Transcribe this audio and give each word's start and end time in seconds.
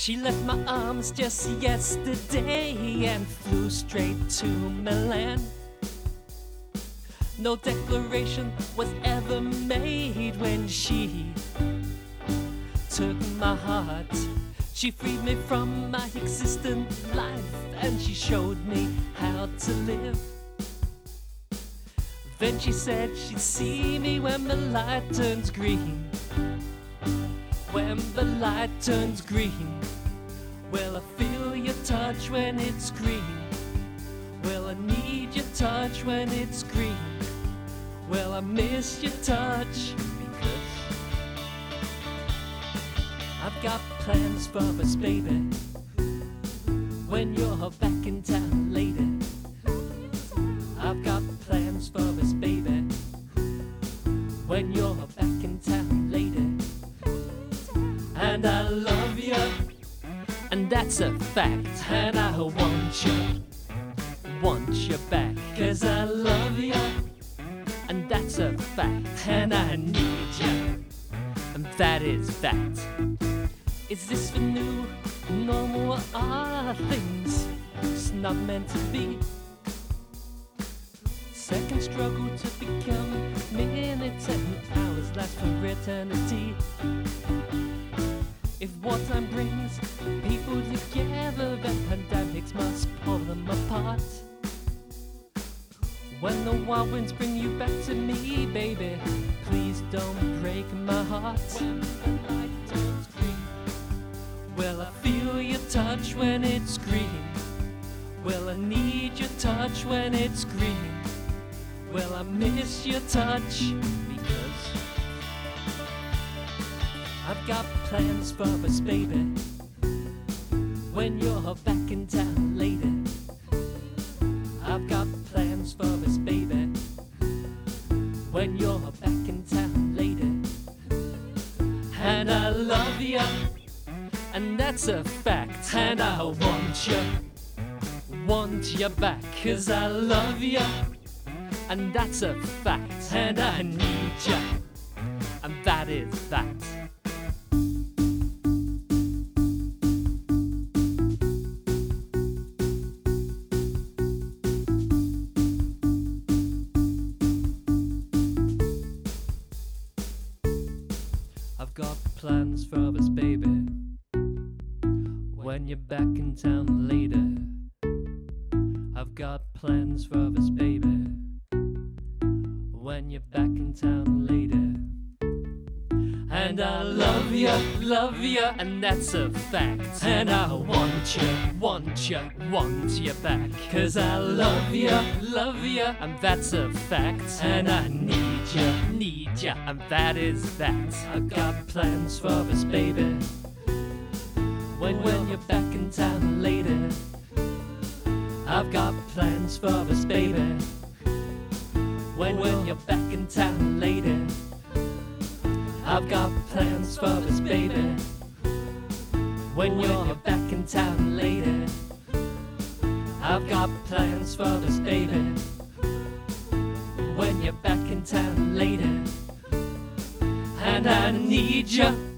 She 0.00 0.16
left 0.16 0.42
my 0.46 0.58
arms 0.64 1.10
just 1.10 1.50
yesterday 1.60 3.04
and 3.04 3.28
flew 3.28 3.68
straight 3.68 4.30
to 4.30 4.46
Milan. 4.46 5.38
No 7.36 7.56
declaration 7.56 8.50
was 8.78 8.88
ever 9.04 9.42
made 9.42 10.40
when 10.40 10.66
she 10.68 11.34
took 12.88 13.14
my 13.36 13.54
heart. 13.54 14.16
She 14.72 14.90
freed 14.90 15.22
me 15.22 15.34
from 15.34 15.90
my 15.90 16.08
existent 16.16 16.88
life 17.14 17.54
and 17.82 18.00
she 18.00 18.14
showed 18.14 18.56
me 18.66 18.88
how 19.16 19.50
to 19.58 19.72
live. 19.84 20.18
Then 22.38 22.58
she 22.58 22.72
said 22.72 23.14
she'd 23.18 23.38
see 23.38 23.98
me 23.98 24.18
when 24.18 24.48
the 24.48 24.56
light 24.56 25.12
turns 25.12 25.50
green. 25.50 26.08
When 27.72 27.98
the 28.14 28.24
light 28.24 28.70
turns 28.82 29.20
green, 29.20 29.78
well, 30.70 30.96
I 30.96 31.00
feel 31.22 31.56
your 31.56 31.74
touch 31.84 32.30
when 32.30 32.58
it's 32.58 32.90
green. 32.90 33.24
Well, 34.44 34.68
I 34.68 34.74
need 34.74 35.34
your 35.34 35.44
touch 35.54 36.04
when 36.04 36.28
it's 36.30 36.62
green. 36.62 36.96
Well, 38.08 38.32
I 38.34 38.40
miss 38.40 39.02
your 39.02 39.12
touch 39.22 39.94
because 40.18 40.70
I've 43.42 43.62
got 43.62 43.80
plans 44.00 44.46
for 44.46 44.58
us, 44.58 44.96
baby. 44.96 45.38
When 47.08 47.34
you're 47.34 47.70
back 47.70 48.06
in 48.06 48.22
town 48.22 48.72
later, 48.72 49.06
I've 50.78 51.02
got 51.04 51.22
plans 51.46 51.88
for 51.88 52.00
us, 52.00 52.32
baby. 52.32 52.84
When 54.46 54.72
you're 54.72 54.94
back 54.94 55.44
in 55.44 55.58
town 55.60 56.10
later, 56.10 56.46
and 58.16 58.46
I 58.46 58.68
love 58.68 59.18
you, 59.18 59.34
that's 60.90 61.00
a 61.02 61.24
fact. 61.26 61.68
And 61.88 62.18
I 62.18 62.36
want 62.36 63.06
you, 63.06 63.42
want 64.42 64.74
you 64.74 64.96
back, 65.08 65.36
cause 65.56 65.84
I 65.84 66.02
love 66.02 66.58
you, 66.58 66.74
and 67.88 68.08
that's 68.08 68.40
a 68.40 68.58
fact. 68.74 69.06
And 69.28 69.54
I 69.54 69.76
need 69.76 70.34
you, 70.40 70.84
and 71.54 71.64
that 71.76 72.02
is 72.02 72.28
fact. 72.28 72.80
Is 73.88 74.06
this 74.08 74.30
the 74.30 74.40
new 74.40 74.84
normal? 75.30 76.00
Are 76.12 76.74
things 76.74 77.46
it's 77.82 78.10
not 78.10 78.34
meant 78.34 78.68
to 78.70 78.78
be? 78.90 79.16
Second 81.32 81.82
struggle 81.82 82.28
to 82.36 82.48
become 82.58 83.32
minutes 83.52 84.28
and 84.28 84.56
hours 84.74 85.14
last 85.14 85.38
for 85.38 85.66
eternity. 85.66 86.54
If 88.60 88.76
wartime 88.82 89.26
brings 89.30 89.78
people 90.28 90.60
together, 90.92 91.56
then 91.62 91.74
pandemics 91.88 92.54
must 92.54 92.88
pull 93.00 93.16
them 93.16 93.48
apart. 93.48 94.02
When 96.20 96.44
the 96.44 96.52
wild 96.68 96.92
winds 96.92 97.10
bring 97.10 97.38
you 97.38 97.58
back 97.58 97.70
to 97.86 97.94
me, 97.94 98.44
baby, 98.44 98.98
please 99.46 99.82
don't 99.90 100.42
break 100.42 100.70
my 100.74 101.02
heart. 101.04 101.40
When 101.58 101.80
the 101.80 102.34
light 102.34 102.50
turns 102.68 103.06
green, 103.16 103.42
well, 104.58 104.82
I 104.82 104.90
feel 104.90 105.40
your 105.40 105.60
touch 105.70 106.14
when 106.14 106.44
it's 106.44 106.76
green. 106.76 107.24
Well, 108.22 108.50
I 108.50 108.56
need 108.58 109.18
your 109.18 109.30
touch 109.38 109.86
when 109.86 110.12
it's 110.12 110.44
green. 110.44 111.00
Well, 111.94 112.14
I 112.14 112.24
miss 112.24 112.86
your 112.86 113.00
touch 113.08 113.72
I've 117.40 117.46
got 117.46 117.64
plans 117.84 118.32
for 118.32 118.42
us, 118.42 118.80
baby. 118.80 119.24
When 120.92 121.18
you're 121.18 121.54
back 121.64 121.90
in 121.90 122.06
town 122.06 122.58
later, 122.58 122.92
I've 124.62 124.86
got 124.90 125.06
plans 125.32 125.72
for 125.72 125.86
us, 125.86 126.18
baby. 126.18 126.66
When 128.30 128.58
you're 128.58 128.78
back 128.78 129.26
in 129.26 129.42
town 129.48 129.96
later, 129.96 130.30
and 131.98 132.30
I 132.30 132.50
love 132.50 133.00
you, 133.00 133.20
and 134.34 134.60
that's 134.60 134.88
a 134.88 135.02
fact, 135.02 135.74
and 135.74 136.02
I 136.02 136.22
want 136.22 136.88
you, 136.88 137.02
want 138.26 138.78
you 138.78 138.90
back, 138.90 139.22
cause 139.42 139.70
I 139.70 139.86
love 139.86 140.42
you 140.42 140.60
and 141.70 141.94
that's 141.94 142.20
a 142.20 142.34
fact. 142.34 143.14
And 143.14 143.38
I 143.38 143.62
need 143.62 144.12
you, 144.26 144.36
and 145.42 145.54
that 145.64 145.88
is 145.88 146.28
that. 146.28 146.79
Got 161.80 161.96
plans 162.16 162.66
for 162.66 162.92
us, 162.98 163.08
baby. 163.08 163.66
When 165.34 165.66
you're 165.66 165.76
back 165.76 166.00
in 166.00 166.36
town 166.36 166.88
later, 166.88 167.26
I've 168.98 169.14
got 169.14 169.42
plans 169.54 170.06
for 170.06 170.30
us, 170.36 170.50
baby 170.50 171.00
when 172.90 173.08
you're 173.10 173.20
back 173.20 173.44
in 173.44 173.72
town 173.72 174.26
later. 174.26 174.56
And 176.32 176.60
I 176.60 176.82
love 176.82 177.32
you, 177.32 177.50
love 177.80 178.18
you, 178.18 178.42
and 178.58 178.82
that's 178.82 179.14
a 179.14 179.30
fact. 179.30 180.02
And 180.02 180.28
I 180.28 180.52
want 180.52 181.16
you, 181.16 181.58
want 181.60 182.10
you, 182.10 182.20
want 182.50 182.90
you 182.92 183.12
back. 183.14 183.50
Cause 183.70 183.96
I 183.96 184.16
love 184.18 184.74
you, 184.74 184.98
love 185.20 185.64
you, 185.64 185.84
and 185.84 186.18
that's 186.20 186.52
a 186.52 186.70
fact. 186.70 187.44
And 187.44 187.68
I 187.70 187.86
need 187.88 188.19
you, 189.38 189.50
and 189.50 189.80
that 189.88 190.16
is 190.16 190.56
that. 190.58 190.94
I've 191.14 191.28
got 191.28 191.66
plans 191.68 192.18
for 192.18 192.28
us, 192.28 192.64
baby. 192.64 193.16
When, 194.78 195.02
when 195.02 195.28
you're 195.28 195.38
back 195.38 195.74
in 195.74 195.90
town 195.90 196.42
later, 196.42 196.88
I've 198.46 198.72
got 198.72 198.94
plans 199.08 199.58
for 199.58 199.68
us, 199.68 200.04
baby 200.04 200.56
when, 202.20 202.36
when 202.36 202.66
you're 202.66 202.76
back 202.76 203.12
in 203.14 203.26
town 203.28 203.80
later. 203.80 204.26
I've 205.86 206.06
got 206.10 206.30
plans 206.48 206.98
for 206.98 207.06
us, 207.06 207.40
baby. 207.40 207.80
When 209.54 209.80
you're 209.80 210.14
back 210.16 210.52
in 210.52 210.66
town 210.66 211.16
later. 211.16 211.64
I've 213.22 213.48
got 213.48 213.70
plans 213.86 214.34
for 214.36 214.42
us, 214.42 214.78
baby. 214.80 215.34
And 220.80 220.88
I 220.88 221.10
need 221.10 221.68
you. 221.68 222.09